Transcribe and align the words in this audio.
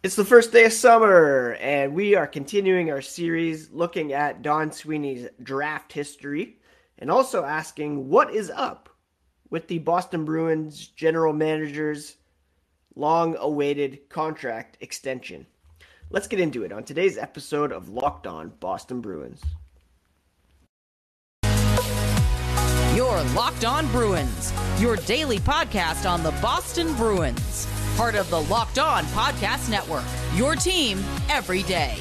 It's 0.00 0.14
the 0.14 0.24
first 0.24 0.52
day 0.52 0.64
of 0.64 0.72
summer, 0.72 1.56
and 1.60 1.92
we 1.92 2.14
are 2.14 2.28
continuing 2.28 2.88
our 2.92 3.02
series 3.02 3.72
looking 3.72 4.12
at 4.12 4.42
Don 4.42 4.70
Sweeney's 4.70 5.26
draft 5.42 5.92
history 5.92 6.60
and 7.00 7.10
also 7.10 7.42
asking 7.42 8.08
what 8.08 8.32
is 8.32 8.48
up 8.48 8.88
with 9.50 9.66
the 9.66 9.80
Boston 9.80 10.24
Bruins 10.24 10.86
general 10.86 11.32
manager's 11.32 12.14
long 12.94 13.34
awaited 13.40 14.08
contract 14.08 14.76
extension. 14.80 15.44
Let's 16.10 16.28
get 16.28 16.38
into 16.38 16.62
it 16.62 16.72
on 16.72 16.84
today's 16.84 17.18
episode 17.18 17.72
of 17.72 17.88
Locked 17.88 18.28
On 18.28 18.52
Boston 18.60 19.00
Bruins. 19.00 19.42
Your 22.94 23.20
Locked 23.34 23.64
On 23.64 23.88
Bruins, 23.88 24.52
your 24.78 24.94
daily 24.94 25.40
podcast 25.40 26.08
on 26.08 26.22
the 26.22 26.30
Boston 26.40 26.94
Bruins 26.94 27.66
part 27.98 28.14
of 28.14 28.30
the 28.30 28.42
Locked 28.42 28.78
On 28.78 29.02
Podcast 29.06 29.68
Network. 29.68 30.04
Your 30.36 30.54
team 30.54 31.02
every 31.28 31.64
day. 31.64 31.96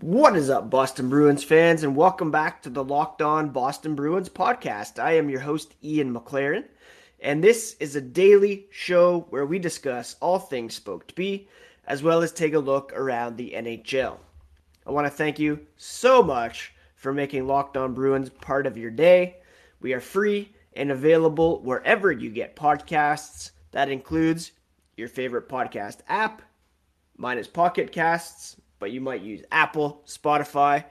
What 0.00 0.36
is 0.36 0.50
up, 0.50 0.68
Boston 0.68 1.08
Bruins 1.08 1.42
fans, 1.44 1.82
and 1.82 1.96
welcome 1.96 2.30
back 2.30 2.62
to 2.64 2.68
the 2.68 2.84
Locked 2.84 3.22
On 3.22 3.48
Boston 3.48 3.94
Bruins 3.94 4.28
podcast. 4.28 5.02
I 5.02 5.12
am 5.12 5.30
your 5.30 5.40
host, 5.40 5.74
Ian 5.82 6.14
McLaren, 6.14 6.64
and 7.20 7.42
this 7.42 7.74
is 7.80 7.96
a 7.96 8.02
daily 8.02 8.66
show 8.70 9.20
where 9.30 9.46
we 9.46 9.58
discuss 9.58 10.16
all 10.20 10.38
things 10.38 10.74
Spoked 10.74 11.14
B, 11.14 11.48
as 11.86 12.02
well 12.02 12.20
as 12.20 12.32
take 12.32 12.52
a 12.52 12.58
look 12.58 12.92
around 12.92 13.38
the 13.38 13.54
NHL. 13.56 14.18
I 14.86 14.90
want 14.92 15.06
to 15.06 15.10
thank 15.10 15.38
you 15.38 15.66
so 15.76 16.22
much 16.22 16.72
for 16.94 17.12
making 17.12 17.46
Locked 17.46 17.76
On 17.76 17.94
Bruins 17.94 18.30
part 18.30 18.66
of 18.66 18.76
your 18.76 18.90
day. 18.90 19.36
We 19.80 19.92
are 19.92 20.00
free 20.00 20.52
and 20.74 20.90
available 20.90 21.62
wherever 21.62 22.10
you 22.10 22.30
get 22.30 22.56
podcasts. 22.56 23.50
That 23.72 23.90
includes 23.90 24.52
your 24.96 25.08
favorite 25.08 25.48
podcast 25.48 25.98
app. 26.08 26.42
Mine 27.16 27.38
is 27.38 27.46
Pocket 27.46 27.92
Casts, 27.92 28.56
but 28.78 28.90
you 28.90 29.00
might 29.00 29.22
use 29.22 29.42
Apple, 29.52 30.02
Spotify. 30.06 30.84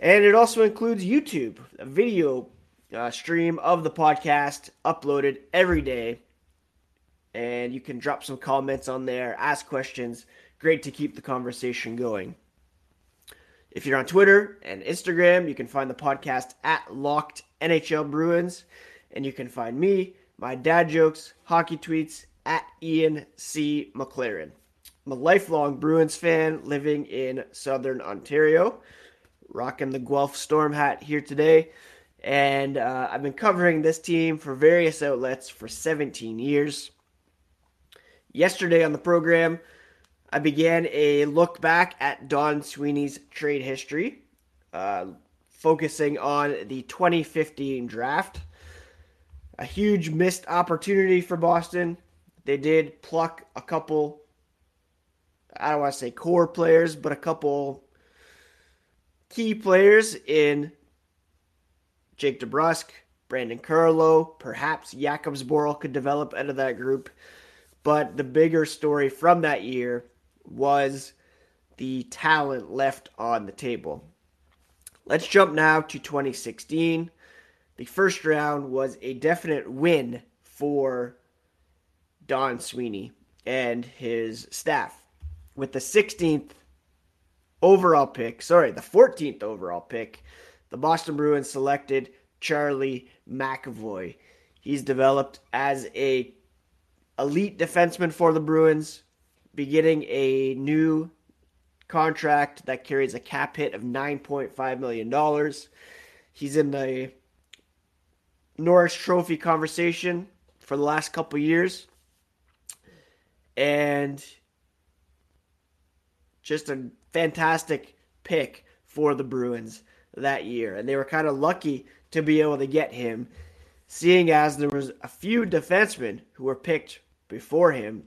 And 0.00 0.24
it 0.24 0.34
also 0.34 0.62
includes 0.62 1.04
YouTube, 1.04 1.58
a 1.78 1.84
video 1.84 2.48
uh, 2.92 3.10
stream 3.10 3.58
of 3.58 3.82
the 3.82 3.90
podcast 3.90 4.70
uploaded 4.84 5.38
every 5.52 5.82
day. 5.82 6.20
And 7.34 7.74
you 7.74 7.80
can 7.80 7.98
drop 7.98 8.22
some 8.22 8.36
comments 8.36 8.88
on 8.88 9.06
there, 9.06 9.36
ask 9.38 9.66
questions. 9.66 10.26
Great 10.60 10.84
to 10.84 10.92
keep 10.92 11.16
the 11.16 11.22
conversation 11.22 11.96
going. 11.96 12.36
If 13.74 13.86
you're 13.86 13.98
on 13.98 14.06
Twitter 14.06 14.58
and 14.62 14.82
Instagram, 14.82 15.48
you 15.48 15.54
can 15.56 15.66
find 15.66 15.90
the 15.90 15.94
podcast 15.94 16.54
at 16.62 16.94
Locked 16.94 17.42
NHL 17.60 18.08
Bruins. 18.08 18.64
And 19.10 19.26
you 19.26 19.32
can 19.32 19.48
find 19.48 19.78
me, 19.78 20.14
my 20.38 20.54
dad 20.54 20.88
jokes, 20.88 21.34
hockey 21.42 21.76
tweets 21.76 22.26
at 22.46 22.64
Ian 22.80 23.26
C. 23.34 23.90
McLaren. 23.96 24.52
I'm 25.04 25.12
a 25.12 25.16
lifelong 25.16 25.78
Bruins 25.78 26.14
fan 26.14 26.60
living 26.62 27.06
in 27.06 27.44
southern 27.50 28.00
Ontario, 28.00 28.78
rocking 29.48 29.90
the 29.90 29.98
Guelph 29.98 30.36
Storm 30.36 30.72
hat 30.72 31.02
here 31.02 31.20
today. 31.20 31.72
And 32.22 32.76
uh, 32.76 33.08
I've 33.10 33.24
been 33.24 33.32
covering 33.32 33.82
this 33.82 33.98
team 33.98 34.38
for 34.38 34.54
various 34.54 35.02
outlets 35.02 35.48
for 35.48 35.66
17 35.66 36.38
years. 36.38 36.92
Yesterday 38.32 38.84
on 38.84 38.92
the 38.92 38.98
program, 38.98 39.58
I 40.34 40.40
began 40.40 40.88
a 40.90 41.26
look 41.26 41.60
back 41.60 41.94
at 42.00 42.28
Don 42.28 42.60
Sweeney's 42.60 43.20
trade 43.30 43.62
history, 43.62 44.24
uh, 44.72 45.06
focusing 45.48 46.18
on 46.18 46.56
the 46.66 46.82
2015 46.82 47.86
draft. 47.86 48.40
A 49.60 49.64
huge 49.64 50.10
missed 50.10 50.44
opportunity 50.48 51.20
for 51.20 51.36
Boston. 51.36 51.96
They 52.44 52.56
did 52.56 53.00
pluck 53.00 53.46
a 53.54 53.62
couple, 53.62 54.22
I 55.56 55.70
don't 55.70 55.82
want 55.82 55.92
to 55.92 55.98
say 56.00 56.10
core 56.10 56.48
players, 56.48 56.96
but 56.96 57.12
a 57.12 57.16
couple 57.16 57.84
key 59.28 59.54
players 59.54 60.16
in 60.26 60.72
Jake 62.16 62.40
DeBrusk, 62.40 62.86
Brandon 63.28 63.60
Carlo, 63.60 64.24
perhaps 64.24 64.90
Jakob 64.90 65.34
Zboril 65.34 65.78
could 65.78 65.92
develop 65.92 66.34
out 66.34 66.50
of 66.50 66.56
that 66.56 66.76
group. 66.76 67.08
But 67.84 68.16
the 68.16 68.24
bigger 68.24 68.66
story 68.66 69.08
from 69.08 69.42
that 69.42 69.62
year 69.62 70.06
was 70.44 71.12
the 71.76 72.04
talent 72.04 72.70
left 72.70 73.08
on 73.18 73.46
the 73.46 73.52
table. 73.52 74.04
Let's 75.06 75.26
jump 75.26 75.52
now 75.52 75.80
to 75.80 75.98
2016. 75.98 77.10
The 77.76 77.84
first 77.84 78.24
round 78.24 78.70
was 78.70 78.96
a 79.02 79.14
definite 79.14 79.70
win 79.70 80.22
for 80.42 81.16
Don 82.26 82.60
Sweeney 82.60 83.12
and 83.44 83.84
his 83.84 84.48
staff. 84.50 85.02
With 85.56 85.72
the 85.72 85.78
16th 85.78 86.50
overall 87.62 88.06
pick, 88.06 88.42
sorry, 88.42 88.70
the 88.70 88.80
14th 88.80 89.42
overall 89.42 89.80
pick, 89.80 90.22
the 90.70 90.76
Boston 90.76 91.16
Bruins 91.16 91.50
selected 91.50 92.10
Charlie 92.40 93.08
McAvoy. 93.30 94.16
He's 94.60 94.82
developed 94.82 95.40
as 95.52 95.88
a 95.94 96.34
elite 97.18 97.58
defenseman 97.58 98.12
for 98.12 98.32
the 98.32 98.40
Bruins, 98.40 99.02
beginning 99.54 100.04
a 100.08 100.54
new 100.54 101.10
contract 101.88 102.66
that 102.66 102.84
carries 102.84 103.14
a 103.14 103.20
cap 103.20 103.56
hit 103.56 103.74
of 103.74 103.82
$9.5 103.82 104.78
million. 104.80 105.52
He's 106.32 106.56
in 106.56 106.70
the 106.70 107.12
Norris 108.58 108.94
Trophy 108.94 109.36
conversation 109.36 110.28
for 110.60 110.76
the 110.76 110.82
last 110.82 111.12
couple 111.12 111.38
years. 111.38 111.86
And 113.56 114.24
just 116.42 116.68
a 116.68 116.90
fantastic 117.12 117.96
pick 118.24 118.64
for 118.84 119.14
the 119.14 119.24
Bruins 119.24 119.82
that 120.16 120.44
year. 120.44 120.76
And 120.76 120.88
they 120.88 120.96
were 120.96 121.04
kind 121.04 121.26
of 121.26 121.38
lucky 121.38 121.86
to 122.10 122.22
be 122.22 122.40
able 122.40 122.58
to 122.58 122.66
get 122.66 122.92
him, 122.92 123.28
seeing 123.86 124.30
as 124.30 124.56
there 124.56 124.68
was 124.68 124.92
a 125.02 125.08
few 125.08 125.44
defensemen 125.44 126.20
who 126.32 126.44
were 126.44 126.54
picked 126.54 127.00
before 127.28 127.72
him 127.72 128.04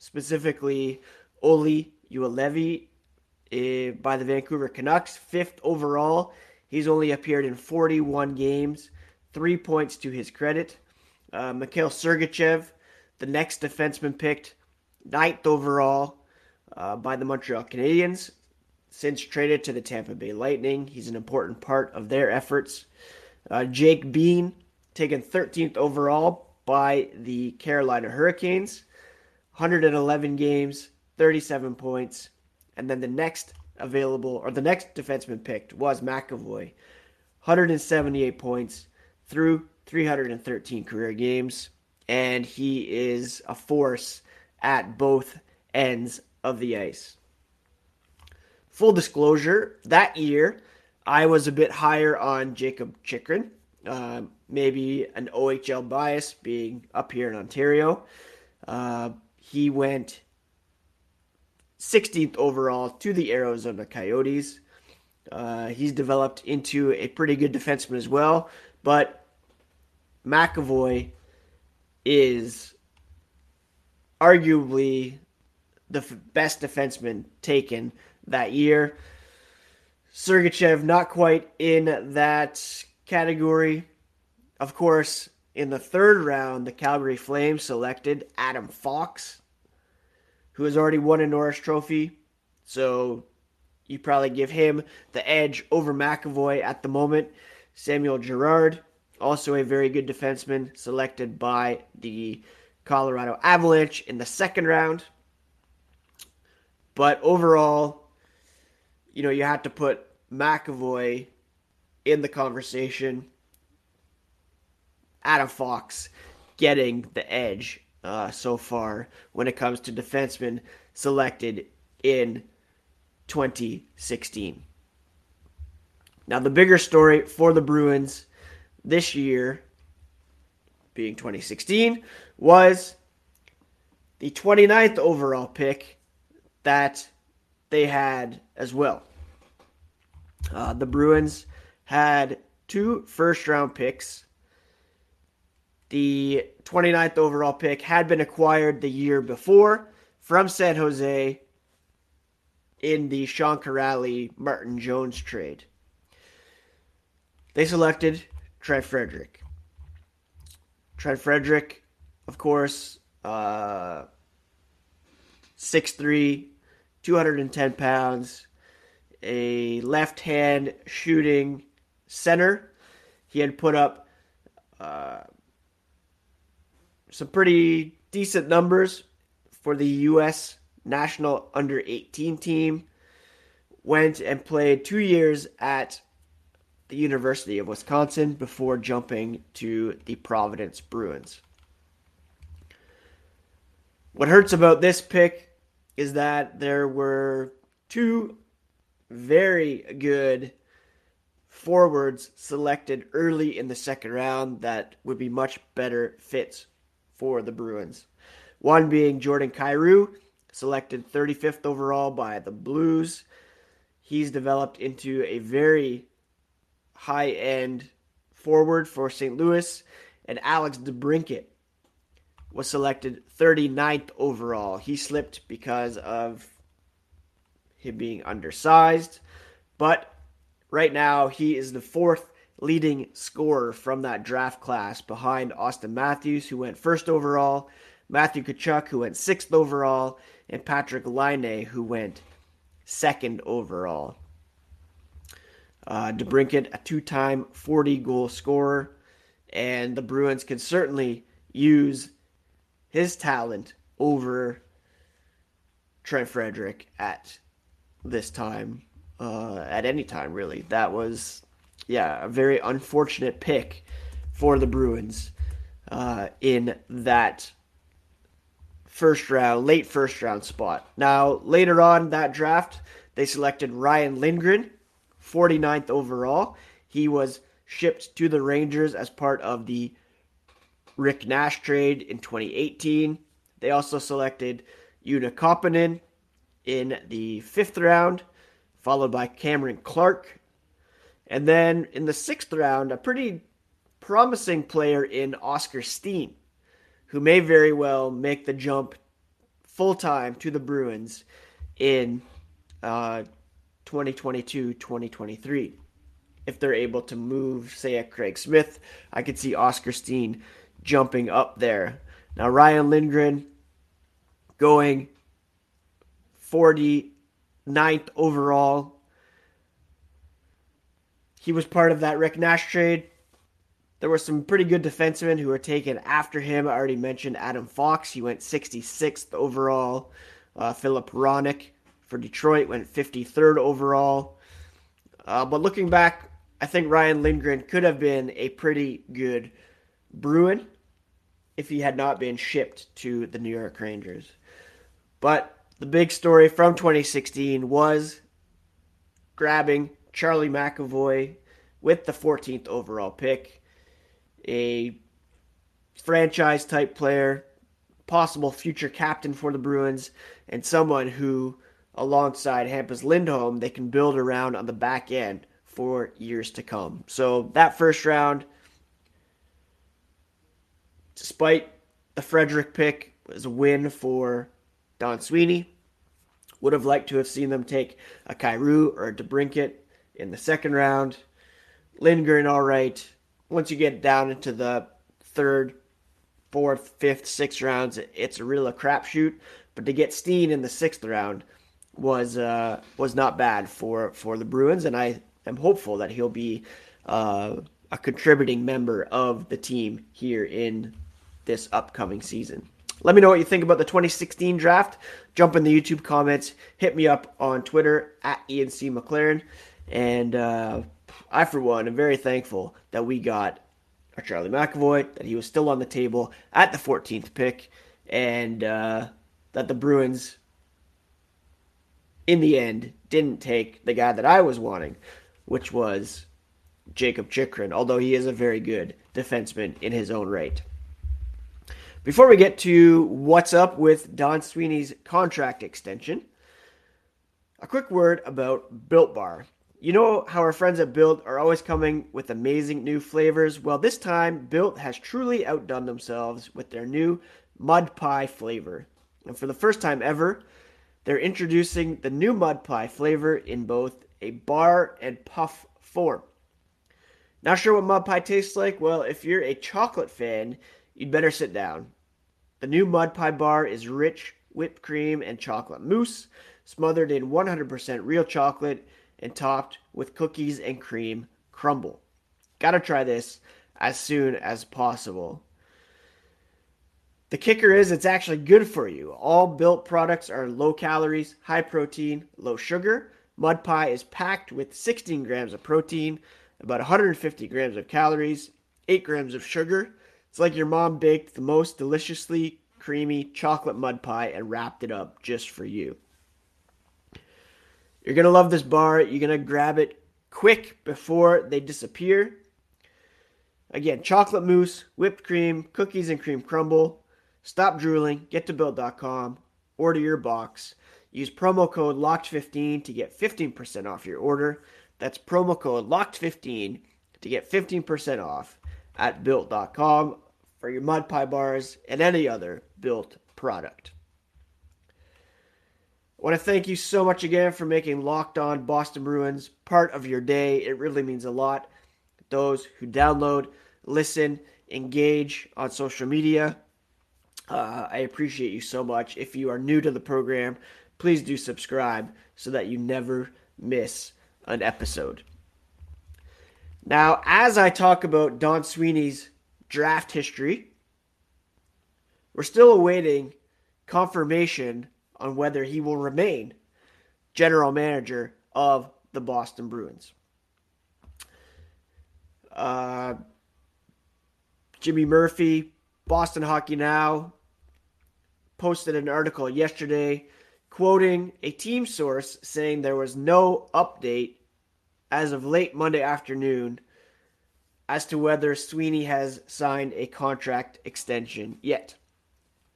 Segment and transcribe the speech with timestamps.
[0.00, 1.00] specifically
[1.42, 2.88] Olli Juolevi
[3.52, 6.32] uh, by the Vancouver Canucks, fifth overall.
[6.66, 8.90] He's only appeared in 41 games,
[9.32, 10.76] three points to his credit.
[11.32, 12.66] Uh, Mikhail Sergachev,
[13.18, 14.54] the next defenseman picked,
[15.04, 16.16] ninth overall
[16.76, 18.32] uh, by the Montreal Canadiens.
[18.90, 22.86] Since traded to the Tampa Bay Lightning, he's an important part of their efforts.
[23.48, 24.52] Uh, Jake Bean,
[24.94, 28.82] taken 13th overall by the Carolina Hurricanes.
[29.60, 30.88] 111 games,
[31.18, 32.30] 37 points.
[32.78, 36.72] And then the next available, or the next defenseman picked was McAvoy.
[37.44, 38.86] 178 points
[39.26, 41.68] through 313 career games.
[42.08, 44.22] And he is a force
[44.62, 45.38] at both
[45.74, 47.18] ends of the ice.
[48.70, 50.62] Full disclosure, that year
[51.06, 53.50] I was a bit higher on Jacob Chychrun.
[53.86, 58.04] Uh, maybe an OHL bias being up here in Ontario.
[58.66, 59.10] Uh,
[59.50, 60.20] he went
[61.80, 64.60] 16th overall to the Arizona Coyotes.
[65.32, 68.48] Uh, he's developed into a pretty good defenseman as well,
[68.84, 69.26] but
[70.24, 71.10] McAvoy
[72.04, 72.74] is
[74.20, 75.18] arguably
[75.90, 77.90] the f- best defenseman taken
[78.28, 78.96] that year.
[80.14, 83.88] Sergachev not quite in that category.
[84.60, 89.39] Of course, in the third round, the Calgary Flames selected Adam Fox,
[90.60, 92.18] who has already won a Norris Trophy.
[92.66, 93.24] So
[93.86, 97.28] you probably give him the edge over McAvoy at the moment.
[97.74, 98.80] Samuel Girard,
[99.22, 102.42] also a very good defenseman, selected by the
[102.84, 105.02] Colorado Avalanche in the second round.
[106.94, 108.10] But overall,
[109.14, 111.26] you know, you had to put McAvoy
[112.04, 113.24] in the conversation.
[115.24, 116.10] Adam Fox
[116.58, 120.60] getting the edge uh, so far when it comes to defensemen
[120.94, 121.66] selected
[122.02, 122.42] in
[123.28, 124.62] 2016.
[126.26, 128.26] Now, the bigger story for the Bruins
[128.84, 129.62] this year,
[130.94, 132.02] being 2016,
[132.38, 132.94] was
[134.20, 135.98] the 29th overall pick
[136.62, 137.08] that
[137.70, 139.02] they had as well.
[140.52, 141.46] Uh, the Bruins
[141.84, 142.38] had
[142.68, 144.24] two first round picks.
[145.90, 151.40] The 29th overall pick had been acquired the year before from San Jose
[152.78, 155.64] in the Sean Kuraly Martin Jones trade.
[157.54, 158.24] They selected
[158.60, 159.42] Trent Frederic.
[160.96, 161.82] Trent Frederic,
[162.28, 164.04] of course, uh,
[165.58, 166.46] 6'3,
[167.02, 168.46] 210 pounds,
[169.24, 171.64] a left hand shooting
[172.06, 172.72] center.
[173.26, 174.06] He had put up
[174.78, 175.22] uh,
[177.10, 179.04] some pretty decent numbers
[179.62, 180.58] for the U.S.
[180.84, 182.84] national under 18 team.
[183.82, 186.00] Went and played two years at
[186.88, 191.40] the University of Wisconsin before jumping to the Providence Bruins.
[194.12, 195.48] What hurts about this pick
[195.96, 197.54] is that there were
[197.88, 198.36] two
[199.08, 200.52] very good
[201.48, 206.66] forwards selected early in the second round that would be much better fits
[207.20, 208.06] for the Bruins.
[208.60, 210.14] One being Jordan Kyrou,
[210.52, 213.24] selected 35th overall by the Blues.
[214.00, 216.06] He's developed into a very
[216.94, 217.90] high end
[218.32, 219.36] forward for St.
[219.36, 219.82] Louis,
[220.24, 221.44] and Alex DeBrincat
[222.54, 224.78] was selected 39th overall.
[224.78, 226.48] He slipped because of
[227.76, 229.20] him being undersized,
[229.76, 230.10] but
[230.70, 232.29] right now he is the fourth
[232.60, 237.68] leading scorer from that draft class behind Auston Matthews, who went first overall,
[238.08, 240.18] Matthew Tkachuk, who went sixth overall,
[240.48, 242.22] and Patrik Laine, who went
[242.84, 244.16] second overall.
[245.86, 248.96] Uh, DeBrincat, a two-time 40-goal scorer,
[249.52, 252.10] and the Bruins can certainly use
[252.88, 254.62] his talent over
[256.02, 257.38] Trent Frederic at
[258.04, 258.82] this time,
[259.18, 260.62] uh, at any time really.
[260.68, 261.42] That was,
[261.90, 263.84] yeah, a very unfortunate pick
[264.32, 265.32] for the Bruins
[265.90, 267.50] uh, in that
[268.86, 270.88] first round, late first round spot.
[270.96, 272.80] Now, later on that draft,
[273.16, 274.70] they selected Ryan Lindgren
[275.20, 276.56] 49th overall.
[276.86, 279.92] He was shipped to the Rangers as part of the
[280.96, 283.18] Rick Nash trade in 2018.
[283.58, 284.62] They also selected
[285.04, 286.00] Joona
[286.64, 288.22] in the fifth round,
[288.80, 290.39] followed by Cameron Clark.
[291.30, 293.40] And then in the sixth round, a pretty
[294.00, 296.34] promising player in Oskar Steen,
[297.06, 298.96] who may very well make the jump
[299.62, 301.24] full time to the Bruins
[301.78, 302.20] in
[302.82, 303.22] uh,
[303.84, 305.78] 2022 2023.
[306.46, 308.80] If they're able to move, say, a Craig Smith,
[309.12, 310.42] I could see Oskar Steen
[310.82, 312.00] jumping up there.
[312.36, 313.46] Now, Ryan Lindgren
[314.58, 315.08] going
[316.50, 318.99] 49th overall.
[321.40, 323.08] He was part of that Rick Nash trade.
[324.00, 326.68] There were some pretty good defensemen who were taken after him.
[326.68, 328.12] I already mentioned Adam Fox.
[328.12, 330.12] He went 66th overall.
[330.54, 331.68] Uh, Filip Hronek
[332.06, 334.38] for Detroit, went 53rd overall.
[335.24, 336.30] Uh, but looking back,
[336.60, 339.50] I think Ryan Lindgren could have been a pretty good
[340.12, 340.66] Bruin
[341.56, 344.30] if he had not been shipped to the New York Rangers.
[345.20, 348.20] But the big story from 2016 was
[349.36, 351.36] grabbing Charlie McAvoy
[351.80, 353.62] with the 14th overall pick,
[354.46, 354.98] a
[356.02, 357.44] franchise type player,
[358.06, 360.10] possible future captain for the Bruins,
[360.48, 361.58] and someone who
[361.94, 367.04] alongside Hampus Lindholm, they can build around on the back end for years to come.
[367.06, 368.44] So that first round,
[371.14, 371.70] despite
[372.14, 374.48] the Frederic pick, was a win for
[374.98, 375.74] Don Sweeney.
[376.60, 379.74] Would have liked to have seen them take a Kyrou or a DeBrincat
[380.20, 381.16] in the second round.
[381.98, 383.04] Lindgren, all right.
[383.48, 384.86] Once you get down into the
[385.20, 385.74] third,
[386.52, 389.34] fourth, fifth, sixth rounds, it's a real a crapshoot.
[389.74, 391.44] But to get Steen in the sixth round,
[391.96, 396.28] was uh, was not bad for for the Bruins, and I am hopeful that he'll
[396.28, 396.64] be
[397.06, 397.56] uh,
[397.90, 400.94] a contributing member of the team here in
[401.44, 402.68] this upcoming season.
[403.02, 404.98] Let me know what you think about the 2016 draft.
[405.34, 406.52] Jump in the YouTube comments.
[406.76, 408.90] Hit me up on Twitter at Ian C.
[408.90, 409.40] McLaren.
[409.90, 410.82] And uh,
[411.30, 413.60] I, for one, am very thankful that we got
[414.16, 417.70] our Charlie McAvoy, that he was still on the table at the 14th pick,
[418.08, 419.08] and uh,
[419.52, 420.38] that the Bruins,
[422.26, 424.96] in the end, didn't take the guy that I was wanting,
[425.44, 426.26] which was
[426.94, 430.62] Jacob Chychrun, although he is a very good defenseman in his own right.
[432.02, 436.22] Before we get to what's up with Don Sweeney's contract extension,
[437.60, 439.46] a quick word about Built Bar.
[439.82, 443.58] You know how our friends at Built are always coming with amazing new flavors?
[443.58, 447.18] Well, this time, Built has truly outdone themselves with their new
[447.58, 448.88] mud pie flavor.
[449.24, 450.42] And for the first time ever,
[451.04, 456.24] they're introducing the new mud pie flavor in both a bar and puff form.
[457.42, 458.82] Not sure what mud pie tastes like?
[458.82, 460.58] Well, if you're a chocolate fan,
[460.94, 461.86] you'd better sit down.
[462.60, 466.26] The new mud pie bar is rich whipped cream and chocolate mousse,
[466.66, 468.86] smothered in 100% real chocolate
[469.20, 472.00] and topped with cookies and cream crumble.
[472.58, 473.40] Gotta try this
[473.76, 475.42] as soon as possible.
[477.30, 479.12] The kicker is it's actually good for you.
[479.12, 483.12] All built products are low calories, high protein, low sugar.
[483.36, 486.18] Mud pie is packed with 16 grams of protein,
[486.60, 488.50] about 150 grams of calories,
[488.88, 489.94] 8 grams of sugar.
[490.28, 494.90] It's like your mom baked the most deliciously creamy chocolate mud pie and wrapped it
[494.90, 495.96] up just for you.
[498.10, 499.00] You're going to love this bar.
[499.00, 502.38] You're going to grab it quick before they disappear.
[503.70, 507.04] Again, chocolate mousse, whipped cream, cookies and cream crumble.
[507.44, 509.38] Stop drooling, get to built.com,
[509.78, 510.74] order your box.
[511.12, 514.64] Use promo code LOCKED15 to get 15% off your order.
[514.98, 516.80] That's promo code LOCKED15
[517.20, 518.58] to get 15% off
[518.96, 520.16] at built.com
[520.58, 523.92] for your mud pie bars and any other built product.
[526.20, 529.92] I want to thank you so much again for making Locked On Boston Bruins part
[529.92, 530.66] of your day.
[530.66, 531.70] It really means a lot.
[532.28, 533.46] Those who download,
[533.86, 534.38] listen,
[534.70, 536.58] engage on social media,
[537.48, 539.16] uh, I appreciate you so much.
[539.16, 540.58] If you are new to the program,
[540.98, 544.12] please do subscribe so that you never miss
[544.44, 545.24] an episode.
[546.84, 549.30] Now, as I talk about Don Sweeney's
[549.70, 550.72] draft history,
[552.34, 553.32] we're still awaiting
[553.86, 554.86] confirmation
[555.20, 556.54] on whether he will remain
[557.34, 560.12] general manager of the Boston Bruins.
[562.50, 563.14] Uh,
[564.80, 565.72] Jimmy Murphy,
[566.06, 567.34] Boston Hockey Now,
[568.58, 570.26] posted an article yesterday
[570.68, 574.36] quoting a team source saying there was no update
[575.10, 576.80] as of late Monday afternoon
[577.88, 581.96] as to whether Sweeney has signed a contract extension yet.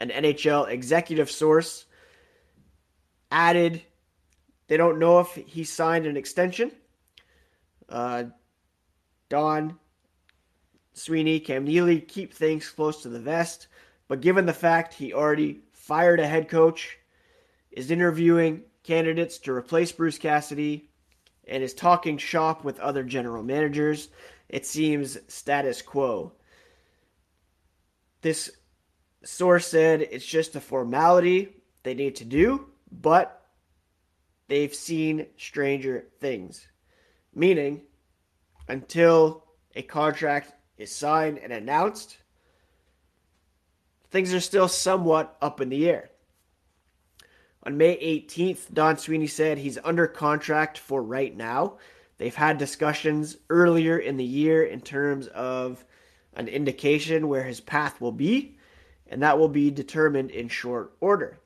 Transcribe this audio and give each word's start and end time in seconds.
An 0.01 0.11
NHL 0.11 0.69
executive 0.69 1.31
source 1.31 1.87
added 3.35 3.83
they 4.69 4.77
don't 4.77 5.01
know 5.01 5.19
if 5.19 5.35
he 5.35 5.65
signed 5.65 6.07
an 6.07 6.17
extension. 6.17 6.71
Uh, 7.89 8.25
Don 9.29 9.79
Sweeney, 10.95 11.41
Cam 11.41 11.65
Neely 11.65 12.01
keep 12.01 12.33
things 12.33 12.71
close 12.71 13.03
to 13.03 13.09
the 13.09 13.21
vest, 13.21 13.67
but 14.09 14.21
given 14.21 14.47
the 14.47 14.53
fact 14.53 14.95
he 14.95 15.13
already 15.13 15.61
fired 15.73 16.21
a 16.21 16.27
head 16.27 16.49
coach, 16.49 16.97
is 17.73 17.91
interviewing 17.91 18.63
candidates 18.85 19.39
to 19.39 19.53
replace 19.53 19.91
Bruce 19.91 20.19
Cassidy, 20.19 20.89
and 21.47 21.63
is 21.63 21.75
talking 21.75 22.17
shop 22.17 22.65
with 22.65 22.79
other 22.79 23.03
general 23.03 23.43
managers. 23.43 24.09
It 24.49 24.65
seems 24.65 25.19
status 25.29 25.83
quo. 25.83 26.33
This 28.23 28.51
source 29.25 29.67
said 29.67 30.03
it's 30.03 30.25
just 30.25 30.57
a 30.57 30.61
formality 30.61 31.57
they 31.83 31.95
need 31.95 32.17
to 32.17 32.25
do, 32.25 32.67
but 33.01 33.43
they've 34.49 34.75
seen 34.75 35.27
stranger 35.37 36.07
things. 36.21 36.69
Meaning, 37.35 37.83
until 38.69 39.45
a 39.75 39.83
contract 39.83 40.53
is 40.79 40.95
signed 40.95 41.39
and 41.39 41.53
announced, 41.53 42.19
things 44.11 44.33
are 44.33 44.41
still 44.41 44.69
somewhat 44.69 45.37
up 45.43 45.61
in 45.61 45.69
the 45.69 45.89
air. 45.89 46.11
On 47.65 47.77
May 47.77 47.97
18th, 47.97 48.73
Don 48.73 48.99
Sweeney 48.99 49.27
said 49.27 49.59
he's 49.59 49.79
under 49.83 50.07
contract 50.07 50.79
for 50.79 51.03
right 51.03 51.35
now. 51.35 51.79
They've 52.19 52.35
had 52.35 52.59
discussions 52.59 53.39
earlier 53.51 53.99
in 53.99 54.17
the 54.17 54.25
year 54.25 54.65
in 54.65 54.81
terms 54.81 55.27
of 55.29 55.85
an 56.35 56.49
indication 56.49 57.29
where 57.29 57.43
his 57.43 57.61
path 57.61 58.01
will 58.01 58.13
be, 58.13 58.59
and 59.09 59.23
that 59.23 59.39
will 59.39 59.49
be 59.49 59.71
determined 59.71 60.31
in 60.31 60.49
short 60.49 60.93
order. 61.01 61.39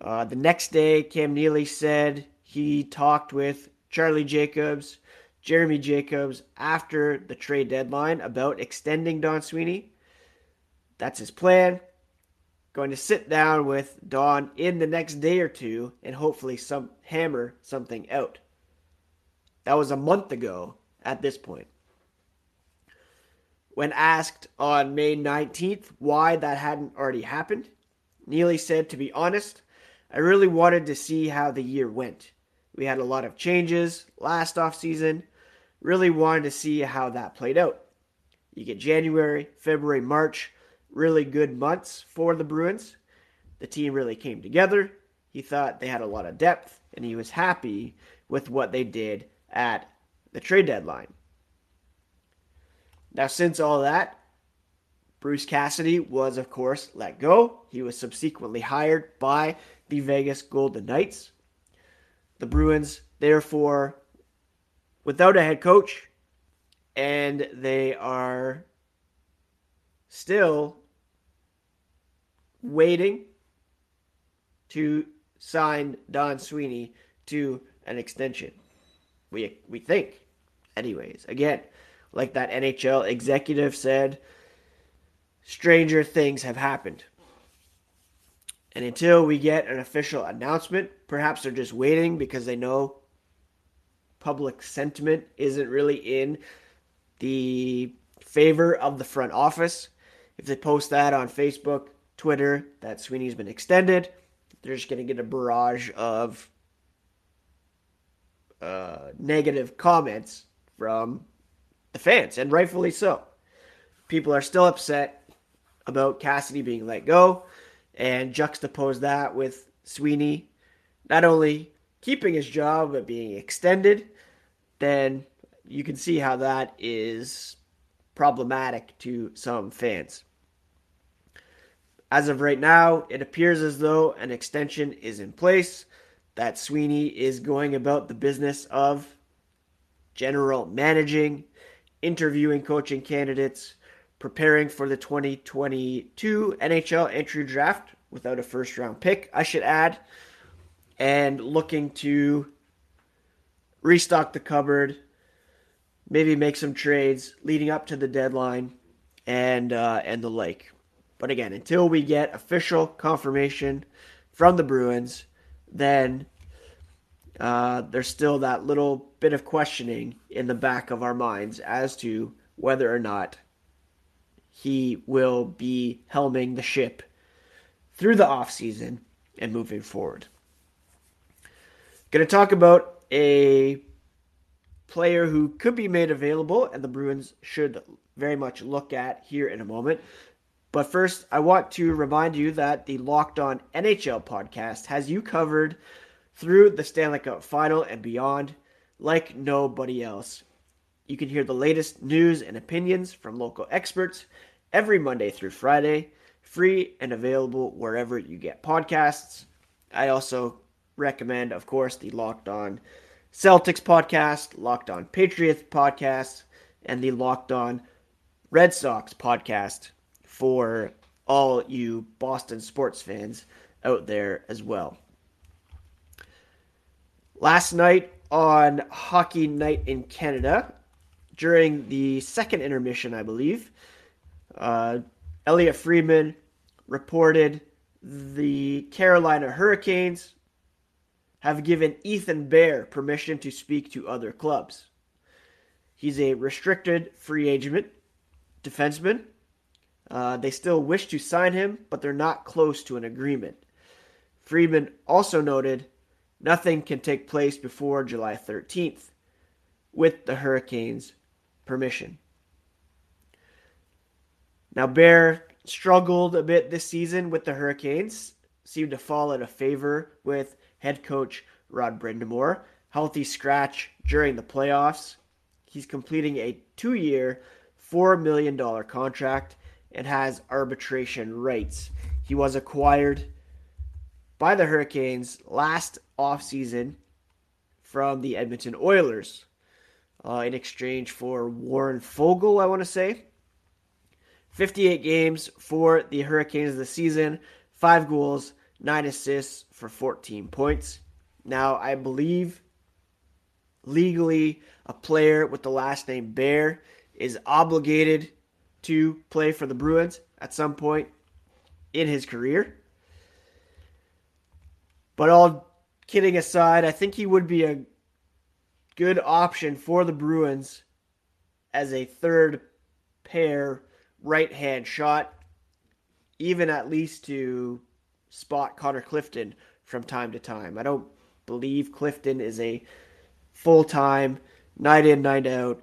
Uh, 0.00 0.24
the 0.24 0.36
next 0.36 0.70
day, 0.70 1.02
Cam 1.02 1.34
Neely 1.34 1.64
said 1.64 2.26
he 2.42 2.84
talked 2.84 3.32
with 3.32 3.68
Charlie 3.90 4.24
Jacobs, 4.24 4.98
Jeremy 5.42 5.78
Jacobs 5.78 6.42
after 6.56 7.18
the 7.18 7.34
trade 7.34 7.68
deadline 7.68 8.20
about 8.20 8.60
extending 8.60 9.20
Don 9.20 9.42
Sweeney. 9.42 9.92
That's 10.98 11.18
his 11.18 11.30
plan. 11.30 11.80
Going 12.72 12.90
to 12.90 12.96
sit 12.96 13.28
down 13.28 13.66
with 13.66 13.98
Don 14.06 14.50
in 14.56 14.78
the 14.78 14.86
next 14.86 15.14
day 15.14 15.40
or 15.40 15.48
two 15.48 15.92
and 16.02 16.14
hopefully 16.14 16.56
some 16.56 16.90
hammer 17.02 17.54
something 17.62 18.10
out. 18.10 18.38
That 19.64 19.78
was 19.78 19.90
a 19.90 19.96
month 19.96 20.30
ago 20.30 20.76
at 21.02 21.22
this 21.22 21.36
point. 21.36 21.66
When 23.70 23.92
asked 23.92 24.48
on 24.58 24.94
May 24.94 25.16
19th 25.16 25.86
why 25.98 26.36
that 26.36 26.58
hadn't 26.58 26.96
already 26.96 27.22
happened, 27.22 27.68
Neely 28.26 28.58
said, 28.58 28.90
To 28.90 28.96
be 28.96 29.12
honest, 29.12 29.62
I 30.10 30.18
really 30.18 30.46
wanted 30.46 30.86
to 30.86 30.94
see 30.94 31.28
how 31.28 31.50
the 31.50 31.62
year 31.62 31.90
went. 31.90 32.32
We 32.74 32.84
had 32.86 32.98
a 32.98 33.04
lot 33.04 33.24
of 33.24 33.36
changes 33.36 34.06
last 34.18 34.56
offseason. 34.56 35.22
Really 35.80 36.10
wanted 36.10 36.44
to 36.44 36.50
see 36.50 36.80
how 36.80 37.10
that 37.10 37.34
played 37.34 37.58
out. 37.58 37.80
You 38.54 38.64
get 38.64 38.78
January, 38.78 39.48
February, 39.58 40.00
March 40.00 40.52
really 40.92 41.24
good 41.24 41.56
months 41.56 42.04
for 42.08 42.34
the 42.34 42.44
Bruins. 42.44 42.96
The 43.58 43.66
team 43.66 43.92
really 43.92 44.16
came 44.16 44.42
together. 44.42 44.90
He 45.30 45.42
thought 45.42 45.80
they 45.80 45.88
had 45.88 46.00
a 46.00 46.06
lot 46.06 46.26
of 46.26 46.38
depth, 46.38 46.80
and 46.94 47.04
he 47.04 47.14
was 47.14 47.30
happy 47.30 47.96
with 48.28 48.50
what 48.50 48.72
they 48.72 48.84
did 48.84 49.26
at 49.50 49.88
the 50.32 50.40
trade 50.40 50.66
deadline. 50.66 51.12
Now, 53.12 53.26
since 53.26 53.60
all 53.60 53.82
that, 53.82 54.18
Bruce 55.20 55.44
Cassidy 55.44 55.98
was, 55.98 56.38
of 56.38 56.50
course, 56.50 56.90
let 56.94 57.18
go. 57.18 57.62
He 57.70 57.82
was 57.82 57.98
subsequently 57.98 58.60
hired 58.60 59.18
by 59.18 59.56
the 59.88 60.00
Vegas 60.00 60.42
Golden 60.42 60.86
Knights. 60.86 61.32
The 62.38 62.46
Bruins, 62.46 63.00
therefore, 63.18 64.00
without 65.04 65.36
a 65.36 65.42
head 65.42 65.60
coach, 65.60 66.08
and 66.94 67.48
they 67.52 67.94
are 67.94 68.66
still 70.08 70.78
waiting 72.62 73.24
to 74.70 75.06
sign 75.38 75.96
Don 76.10 76.38
Sweeney 76.38 76.94
to 77.26 77.60
an 77.86 77.98
extension. 77.98 78.52
We 79.30 79.58
we 79.68 79.80
think, 79.80 80.20
anyways. 80.76 81.24
Again, 81.28 81.60
like 82.12 82.34
that 82.34 82.50
NHL 82.50 83.08
executive 83.08 83.76
said, 83.76 84.18
stranger 85.42 86.02
things 86.02 86.42
have 86.42 86.56
happened. 86.56 87.04
And 88.78 88.86
until 88.86 89.26
we 89.26 89.40
get 89.40 89.66
an 89.66 89.80
official 89.80 90.22
announcement, 90.24 90.88
perhaps 91.08 91.42
they're 91.42 91.50
just 91.50 91.72
waiting 91.72 92.16
because 92.16 92.46
they 92.46 92.54
know 92.54 92.98
public 94.20 94.62
sentiment 94.62 95.24
isn't 95.36 95.68
really 95.68 95.96
in 95.96 96.38
the 97.18 97.92
favor 98.20 98.76
of 98.76 98.96
the 98.96 99.02
front 99.02 99.32
office. 99.32 99.88
If 100.38 100.44
they 100.44 100.54
post 100.54 100.90
that 100.90 101.12
on 101.12 101.28
Facebook, 101.28 101.88
Twitter, 102.16 102.68
that 102.80 103.00
Sweeney's 103.00 103.34
been 103.34 103.48
extended, 103.48 104.10
they're 104.62 104.76
just 104.76 104.88
going 104.88 105.04
to 105.04 105.12
get 105.12 105.18
a 105.18 105.26
barrage 105.26 105.90
of 105.96 106.48
uh, 108.62 109.08
negative 109.18 109.76
comments 109.76 110.44
from 110.78 111.24
the 111.94 111.98
fans, 111.98 112.38
and 112.38 112.52
rightfully 112.52 112.92
so. 112.92 113.22
People 114.06 114.32
are 114.32 114.40
still 114.40 114.66
upset 114.66 115.28
about 115.84 116.20
Cassidy 116.20 116.62
being 116.62 116.86
let 116.86 117.06
go, 117.06 117.42
and 117.98 118.32
juxtapose 118.32 119.00
that 119.00 119.34
with 119.34 119.68
Sweeney 119.82 120.48
not 121.10 121.24
only 121.24 121.72
keeping 122.00 122.32
his 122.32 122.48
job 122.48 122.92
but 122.92 123.06
being 123.06 123.32
extended, 123.36 124.08
then 124.78 125.26
you 125.66 125.84
can 125.84 125.96
see 125.96 126.18
how 126.18 126.36
that 126.36 126.74
is 126.78 127.56
problematic 128.14 128.96
to 128.98 129.32
some 129.34 129.70
fans. 129.70 130.24
As 132.10 132.28
of 132.28 132.40
right 132.40 132.58
now, 132.58 133.06
it 133.10 133.20
appears 133.20 133.60
as 133.60 133.78
though 133.78 134.12
an 134.12 134.30
extension 134.30 134.92
is 134.94 135.20
in 135.20 135.32
place, 135.32 135.84
that 136.36 136.56
Sweeney 136.56 137.08
is 137.08 137.40
going 137.40 137.74
about 137.74 138.06
the 138.06 138.14
business 138.14 138.64
of 138.66 139.06
general 140.14 140.66
managing, 140.66 141.44
interviewing 142.00 142.62
coaching 142.62 143.02
candidates, 143.02 143.74
preparing 144.18 144.68
for 144.68 144.88
the 144.88 144.96
2022 144.96 146.56
NHL 146.60 147.12
entry 147.12 147.44
draft 147.44 147.90
without 148.10 148.38
a 148.38 148.42
first 148.42 148.76
round 148.78 149.00
pick, 149.00 149.30
I 149.32 149.42
should 149.42 149.62
add, 149.62 149.98
and 150.98 151.40
looking 151.40 151.90
to 151.90 152.46
restock 153.82 154.32
the 154.32 154.40
cupboard, 154.40 154.96
maybe 156.08 156.34
make 156.34 156.56
some 156.56 156.74
trades 156.74 157.34
leading 157.44 157.70
up 157.70 157.86
to 157.86 157.96
the 157.96 158.08
deadline, 158.08 158.72
and 159.26 159.72
uh, 159.72 160.00
and 160.04 160.22
the 160.22 160.30
like. 160.30 160.72
But 161.18 161.30
again, 161.30 161.52
until 161.52 161.88
we 161.88 162.02
get 162.02 162.34
official 162.34 162.86
confirmation 162.86 163.84
from 164.32 164.56
the 164.56 164.64
Bruins, 164.64 165.24
then 165.70 166.26
uh, 167.38 167.82
there's 167.82 168.08
still 168.08 168.40
that 168.40 168.66
little 168.66 169.10
bit 169.20 169.32
of 169.32 169.44
questioning 169.44 170.16
in 170.30 170.46
the 170.46 170.54
back 170.54 170.90
of 170.90 171.02
our 171.02 171.14
minds 171.14 171.60
as 171.60 171.96
to 171.96 172.32
whether 172.56 172.92
or 172.92 172.98
not 172.98 173.36
he 174.60 175.00
will 175.06 175.44
be 175.44 176.00
helming 176.12 176.56
the 176.56 176.62
ship 176.62 177.04
through 177.94 178.16
the 178.16 178.26
offseason 178.26 178.98
and 179.38 179.52
moving 179.52 179.80
forward. 179.80 180.26
Going 182.10 182.26
to 182.26 182.30
talk 182.30 182.50
about 182.50 183.02
a 183.12 183.80
player 184.88 185.26
who 185.26 185.50
could 185.50 185.76
be 185.76 185.86
made 185.86 186.10
available 186.10 186.64
and 186.64 186.82
the 186.82 186.88
Bruins 186.88 187.34
should 187.40 187.80
very 188.16 188.34
much 188.34 188.60
look 188.60 188.92
at 188.92 189.22
here 189.24 189.46
in 189.46 189.60
a 189.60 189.64
moment. 189.64 190.00
But 190.72 190.90
first, 190.90 191.26
I 191.30 191.38
want 191.38 191.70
to 191.72 191.94
remind 191.94 192.34
you 192.34 192.50
that 192.52 192.84
the 192.84 192.98
Locked 192.98 193.38
On 193.38 193.60
NHL 193.76 194.24
podcast 194.24 194.86
has 194.86 195.08
you 195.08 195.22
covered 195.22 195.76
through 196.34 196.70
the 196.70 196.82
Stanley 196.82 197.20
Cup 197.20 197.44
final 197.44 197.84
and 197.84 198.02
beyond 198.02 198.56
like 198.98 199.36
nobody 199.36 200.02
else. 200.02 200.42
You 201.06 201.16
can 201.16 201.30
hear 201.30 201.44
the 201.44 201.54
latest 201.54 202.02
news 202.02 202.42
and 202.42 202.56
opinions 202.56 203.14
from 203.14 203.38
local 203.38 203.66
experts 203.70 204.26
every 204.72 204.98
Monday 204.98 205.30
through 205.30 205.50
Friday, 205.50 206.10
free 206.42 206.94
and 207.00 207.12
available 207.12 207.72
wherever 207.72 208.18
you 208.18 208.36
get 208.38 208.62
podcasts. 208.62 209.44
I 209.92 210.08
also 210.08 210.60
recommend, 210.96 211.52
of 211.52 211.66
course, 211.66 211.96
the 211.96 212.10
Locked 212.10 212.48
On 212.48 212.80
Celtics 213.32 213.80
podcast, 213.80 214.58
Locked 214.58 214.90
On 214.90 215.04
Patriots 215.04 215.62
podcast, 215.70 216.42
and 216.86 217.02
the 217.02 217.10
Locked 217.10 217.52
On 217.52 217.82
Red 218.50 218.72
Sox 218.72 219.12
podcast 219.12 219.90
for 220.24 220.92
all 221.26 221.62
you 221.68 222.06
Boston 222.18 222.60
sports 222.60 223.02
fans 223.02 223.44
out 223.84 224.06
there 224.06 224.44
as 224.48 224.62
well. 224.62 224.98
Last 227.40 227.72
night 227.72 228.12
on 228.30 228.82
Hockey 228.90 229.46
Night 229.46 229.82
in 229.86 230.02
Canada, 230.04 230.74
during 231.36 231.88
the 231.88 232.20
second 232.20 232.62
intermission, 232.62 233.14
I 233.14 233.22
believe, 233.22 233.70
uh, 234.58 234.98
Elliotte 235.46 235.76
Friedman 235.76 236.34
reported 236.86 237.60
the 238.02 238.82
Carolina 238.90 239.50
Hurricanes 239.50 240.34
have 241.40 241.64
given 241.64 241.96
Ethan 242.02 242.48
Bear 242.48 242.84
permission 242.84 243.38
to 243.38 243.50
speak 243.50 243.92
to 243.92 244.08
other 244.08 244.32
clubs. 244.32 244.86
He's 245.96 246.20
a 246.20 246.34
restricted 246.34 247.10
free 247.16 247.48
agent 247.48 247.86
defenseman. 248.62 249.24
Uh, 250.10 250.36
they 250.36 250.50
still 250.50 250.82
wish 250.82 251.06
to 251.08 251.18
sign 251.18 251.52
him, 251.52 251.78
but 251.90 252.02
they're 252.02 252.12
not 252.12 252.44
close 252.44 252.82
to 252.84 252.96
an 252.96 253.04
agreement. 253.04 253.56
Friedman 254.42 254.92
also 255.06 255.40
noted 255.40 255.86
nothing 256.40 256.82
can 256.82 257.00
take 257.00 257.28
place 257.28 257.58
before 257.58 258.04
July 258.04 258.34
13th 258.34 259.10
with 259.92 260.24
the 260.26 260.36
Hurricanes' 260.36 261.12
permission. 261.66 262.18
Now, 264.74 264.86
Bear 264.86 265.46
struggled 265.64 266.36
a 266.36 266.42
bit 266.42 266.70
this 266.70 266.84
season 266.84 267.30
with 267.30 267.44
the 267.44 267.54
Hurricanes, 267.54 268.34
seemed 268.64 268.90
to 268.90 268.98
fall 268.98 269.32
out 269.32 269.42
of 269.42 269.50
favor 269.50 270.12
with 270.24 270.56
head 270.78 271.02
coach 271.02 271.44
Rod 271.70 272.00
Brind'Amour. 272.00 272.60
Healthy 272.90 273.24
scratch 273.24 273.90
during 274.06 274.36
the 274.36 274.42
playoffs. 274.42 275.16
He's 275.66 275.86
completing 275.86 276.36
a 276.38 276.58
two 276.76 276.94
year, 276.94 277.42
$4 277.92 278.20
million 278.20 278.56
contract 278.84 279.56
and 279.92 280.06
has 280.06 280.42
arbitration 280.50 281.34
rights. 281.34 281.90
He 282.22 282.34
was 282.34 282.54
acquired 282.54 283.24
by 284.38 284.54
the 284.54 284.66
Hurricanes 284.66 285.38
last 285.46 285.98
offseason 286.18 286.94
from 287.82 288.20
the 288.20 288.36
Edmonton 288.36 288.74
Oilers 288.74 289.46
uh, 290.24 290.44
in 290.46 290.54
exchange 290.54 291.10
for 291.10 291.48
Warren 291.48 292.00
Foegele, 292.00 292.62
I 292.62 292.66
want 292.66 292.80
to 292.80 292.86
say. 292.86 293.24
58 294.58 295.04
games 295.04 295.48
for 295.56 296.02
the 296.10 296.22
Hurricanes 296.22 296.74
this 296.74 296.90
season, 296.90 297.38
5 297.74 298.08
goals, 298.08 298.54
9 298.80 299.04
assists 299.06 299.64
for 299.72 299.88
14 299.88 300.48
points. 300.48 300.98
Now, 301.44 301.76
I 301.76 301.94
believe 301.94 302.60
legally 303.84 304.60
a 304.84 304.92
player 304.92 305.46
with 305.46 305.62
the 305.62 305.70
last 305.70 306.08
name 306.08 306.32
Bear 306.32 306.82
is 307.14 307.38
obligated 307.46 308.32
to 308.82 309.20
play 309.30 309.52
for 309.52 309.64
the 309.64 309.76
Bruins 309.76 310.18
at 310.40 310.52
some 310.52 310.74
point 310.74 311.06
in 311.92 312.08
his 312.08 312.26
career. 312.26 312.80
But 315.14 315.30
all 315.30 315.68
kidding 316.08 316.36
aside, 316.36 316.84
I 316.84 316.90
think 316.90 317.14
he 317.14 317.26
would 317.26 317.46
be 317.46 317.62
a 317.62 317.82
good 318.96 319.20
option 319.24 319.76
for 319.76 320.02
the 320.02 320.12
Bruins 320.12 320.82
as 321.72 321.92
a 321.92 322.06
third 322.06 322.62
pair 323.22 323.84
right 324.22 324.52
hand 324.52 324.86
shot, 324.86 325.32
even 326.38 326.70
at 326.70 326.90
least 326.90 327.24
to 327.26 327.80
spot 328.30 328.76
Connor 328.76 329.00
Clifton 329.00 329.54
from 329.84 330.02
time 330.02 330.32
to 330.32 330.38
time. 330.38 330.78
I 330.78 330.82
don't 330.82 331.06
believe 331.46 331.92
Clifton 331.92 332.40
is 332.40 332.60
a 332.60 332.82
full 333.52 333.84
time, 333.84 334.38
night 334.78 335.06
in, 335.06 335.22
night 335.22 335.46
out 335.46 335.82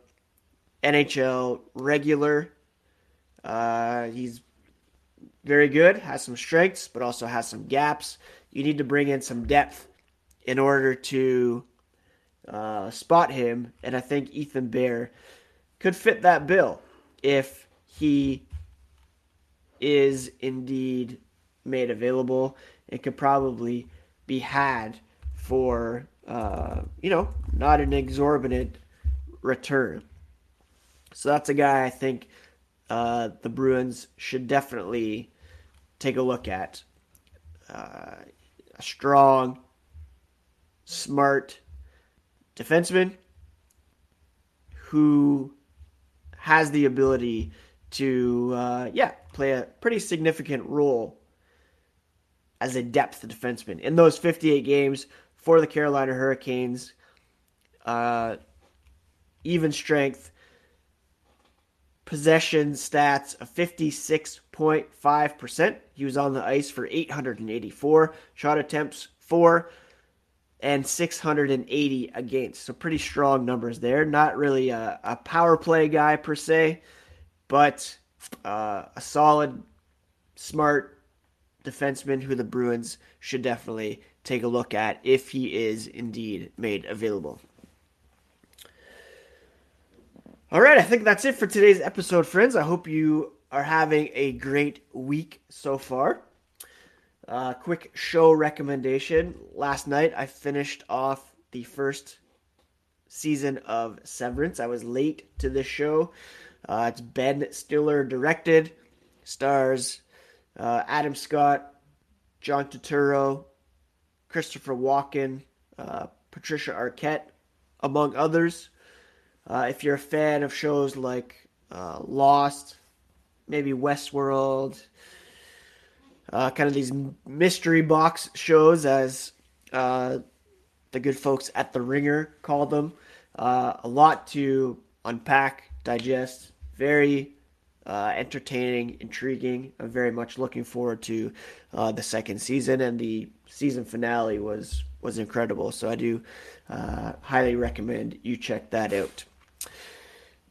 NHL 0.83 1.61
regular. 1.73 2.51
Uh, 3.43 4.05
he's 4.05 4.41
very 5.43 5.67
good, 5.67 5.97
has 5.97 6.23
some 6.23 6.37
strengths, 6.37 6.87
but 6.87 7.01
also 7.01 7.25
has 7.25 7.47
some 7.47 7.65
gaps. 7.65 8.17
you 8.51 8.63
need 8.63 8.77
to 8.77 8.83
bring 8.83 9.07
in 9.07 9.21
some 9.21 9.45
depth 9.45 9.87
in 10.43 10.59
order 10.59 10.95
to 10.95 11.63
uh, 12.47 12.89
spot 12.89 13.31
him. 13.31 13.73
And 13.83 13.95
I 13.95 13.99
think 13.99 14.31
Ethan 14.31 14.69
Bear 14.69 15.11
could 15.79 15.95
fit 15.95 16.21
that 16.21 16.47
bill 16.47 16.81
if 17.21 17.64
he 17.97 18.43
is 19.79 20.31
indeed 20.39 21.17
made 21.63 21.89
available. 21.89 22.57
It 22.87 23.03
could 23.03 23.17
probably 23.17 23.87
be 24.27 24.39
had 24.39 24.99
for, 25.33 26.07
uh, 26.27 26.81
you 27.01 27.09
know, 27.09 27.29
not 27.53 27.81
an 27.81 27.93
exorbitant 27.93 28.77
return. 29.41 30.03
So 31.13 31.29
that's 31.29 31.49
a 31.49 31.53
guy 31.53 31.85
I 31.85 31.89
think 31.89 32.27
uh, 32.89 33.29
the 33.41 33.49
Bruins 33.49 34.07
should 34.17 34.47
definitely 34.47 35.31
take 35.99 36.17
a 36.17 36.21
look 36.21 36.47
at. 36.47 36.83
Uh, 37.69 38.15
a 38.77 38.81
strong, 38.81 39.59
smart 40.83 41.59
defenseman 42.55 43.13
who 44.73 45.53
has 46.37 46.71
the 46.71 46.85
ability 46.85 47.51
to, 47.95 48.53
uh, 48.55 48.89
yeah, 48.93 49.11
play 49.33 49.51
a 49.51 49.67
pretty 49.81 49.99
significant 49.99 50.65
role 50.65 51.19
as 52.61 52.75
a 52.75 52.83
depth 52.83 53.27
defenseman 53.27 53.79
in 53.79 53.95
those 53.95 54.17
58 54.17 54.61
games 54.61 55.07
for 55.35 55.61
the 55.61 55.67
Carolina 55.67 56.13
Hurricanes. 56.13 56.93
Uh, 57.85 58.37
even 59.43 59.71
strength, 59.71 60.31
possession 62.05 62.71
stats 62.71 63.39
of 63.39 63.53
56.5%. 63.53 65.75
He 65.93 66.05
was 66.05 66.17
on 66.17 66.33
the 66.33 66.43
ice 66.43 66.71
for 66.71 66.87
884 66.89 68.15
shot 68.33 68.57
attempts, 68.57 69.09
four 69.19 69.69
and 70.61 70.85
680 70.85 72.11
against. 72.15 72.63
So 72.63 72.73
pretty 72.73 72.97
strong 72.97 73.45
numbers 73.45 73.79
there. 73.79 74.05
Not 74.05 74.37
really 74.37 74.69
a, 74.69 74.99
a 75.03 75.17
power 75.17 75.57
play 75.57 75.89
guy 75.89 76.15
per 76.15 76.33
se, 76.33 76.81
but 77.47 77.97
uh, 78.43 78.85
a 78.95 79.01
solid, 79.01 79.61
smart 80.35 81.01
defenseman 81.63 82.21
who 82.21 82.35
the 82.35 82.43
Bruins 82.43 82.97
should 83.19 83.41
definitely 83.41 84.01
take 84.23 84.43
a 84.43 84.47
look 84.47 84.73
at 84.73 84.99
if 85.03 85.29
he 85.29 85.55
is 85.55 85.87
indeed 85.87 86.51
made 86.57 86.85
available. 86.85 87.39
All 90.51 90.61
right, 90.61 90.77
I 90.77 90.83
think 90.83 91.03
that's 91.03 91.25
it 91.25 91.35
for 91.35 91.47
today's 91.47 91.81
episode, 91.81 92.25
friends. 92.25 92.55
I 92.55 92.61
hope 92.61 92.87
you 92.87 93.33
are 93.51 93.63
having 93.63 94.09
a 94.13 94.33
great 94.33 94.85
week 94.93 95.41
so 95.49 95.77
far. 95.77 96.21
Uh, 97.27 97.53
quick 97.53 97.91
show 97.95 98.31
recommendation. 98.31 99.35
Last 99.53 99.87
night 99.87 100.13
I 100.15 100.27
finished 100.27 100.83
off 100.87 101.33
the 101.51 101.63
first 101.63 102.19
season 103.07 103.57
of 103.59 103.99
Severance. 104.03 104.59
I 104.59 104.67
was 104.67 104.83
late 104.83 105.37
to 105.39 105.49
this 105.49 105.65
show. 105.65 106.11
Uh, 106.67 106.85
it's 106.91 107.01
Ben 107.01 107.47
Stiller 107.51 108.03
directed, 108.03 108.71
stars 109.23 110.01
uh, 110.57 110.83
Adam 110.87 111.15
Scott, 111.15 111.73
John 112.41 112.65
Turturro, 112.65 113.45
Christopher 114.29 114.73
Walken, 114.73 115.41
uh, 115.77 116.07
Patricia 116.31 116.71
Arquette, 116.71 117.23
among 117.81 118.15
others. 118.15 118.69
Uh, 119.47 119.67
if 119.69 119.83
you're 119.83 119.95
a 119.95 119.99
fan 119.99 120.43
of 120.43 120.53
shows 120.53 120.95
like 120.95 121.47
uh, 121.71 121.99
Lost, 122.03 122.77
maybe 123.47 123.73
Westworld, 123.73 124.81
uh, 126.33 126.49
kind 126.49 126.67
of 126.67 126.73
these 126.73 126.91
mystery 127.27 127.81
box 127.81 128.29
shows, 128.33 128.85
as 128.85 129.33
the 129.71 130.99
good 130.99 131.17
folks 131.17 131.51
at 131.53 131.73
The 131.73 131.81
Ringer 131.81 132.37
call 132.41 132.65
them, 132.65 132.93
a 133.35 133.79
lot 133.83 134.27
to 134.27 134.79
unpack, 135.03 135.69
digest. 135.83 136.51
Very 136.77 137.33
uh, 137.85 138.13
entertaining, 138.15 138.97
intriguing. 138.99 139.71
I'm 139.79 139.89
very 139.89 140.11
much 140.11 140.37
looking 140.37 140.63
forward 140.63 141.01
to 141.03 141.31
the 141.71 142.01
second 142.01 142.39
season, 142.41 142.81
and 142.81 142.99
the 142.99 143.29
season 143.47 143.85
finale 143.85 144.39
was 144.39 144.83
was 145.01 145.19
incredible. 145.19 145.71
So 145.71 145.89
I 145.89 145.95
do 145.95 146.21
highly 147.21 147.55
recommend 147.55 148.17
you 148.23 148.37
check 148.37 148.69
that 148.71 148.91
out. 148.91 149.23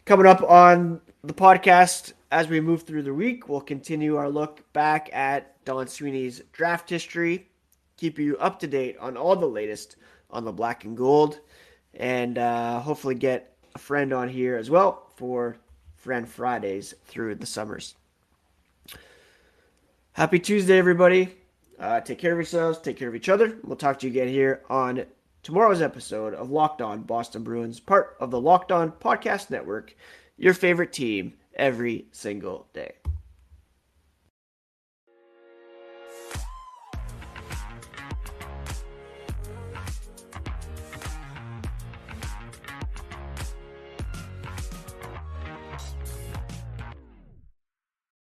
Coming 0.04 0.26
up 0.26 0.42
on 0.42 1.00
the 1.22 1.32
podcast 1.32 2.12
as 2.30 2.48
we 2.48 2.60
move 2.60 2.82
through 2.82 3.04
the 3.04 3.14
week, 3.14 3.48
we'll 3.48 3.60
continue 3.60 4.16
our 4.16 4.28
look 4.28 4.60
back 4.72 5.08
at 5.14 5.64
Don 5.64 5.86
Sweeney's 5.86 6.42
draft 6.52 6.90
history, 6.90 7.48
keep 7.96 8.18
you 8.18 8.36
up 8.38 8.58
to 8.58 8.66
date 8.66 8.98
on 8.98 9.16
all 9.16 9.36
the 9.36 9.46
latest 9.46 9.96
on 10.30 10.44
the 10.44 10.52
black 10.52 10.84
and 10.84 10.96
gold, 10.96 11.40
and 11.94 12.38
uh, 12.38 12.80
hopefully 12.80 13.14
get 13.14 13.56
a 13.74 13.78
friend 13.78 14.12
on 14.12 14.28
here 14.28 14.56
as 14.56 14.68
well 14.68 15.10
for 15.16 15.56
Friend 16.04 16.28
Fridays 16.28 16.92
through 17.06 17.34
the 17.36 17.46
summers. 17.46 17.94
Happy 20.12 20.38
Tuesday, 20.38 20.76
everybody. 20.76 21.34
Uh, 21.80 21.98
take 22.02 22.18
care 22.18 22.32
of 22.32 22.36
yourselves, 22.36 22.78
take 22.78 22.98
care 22.98 23.08
of 23.08 23.14
each 23.14 23.30
other. 23.30 23.56
We'll 23.64 23.76
talk 23.76 24.00
to 24.00 24.06
you 24.06 24.12
again 24.12 24.28
here 24.28 24.60
on 24.68 25.06
tomorrow's 25.42 25.80
episode 25.80 26.34
of 26.34 26.50
Locked 26.50 26.82
On 26.82 27.00
Boston 27.00 27.42
Bruins, 27.42 27.80
part 27.80 28.18
of 28.20 28.30
the 28.30 28.38
Locked 28.38 28.70
On 28.70 28.92
Podcast 28.92 29.48
Network, 29.48 29.96
your 30.36 30.52
favorite 30.52 30.92
team 30.92 31.32
every 31.54 32.04
single 32.12 32.66
day. 32.74 32.92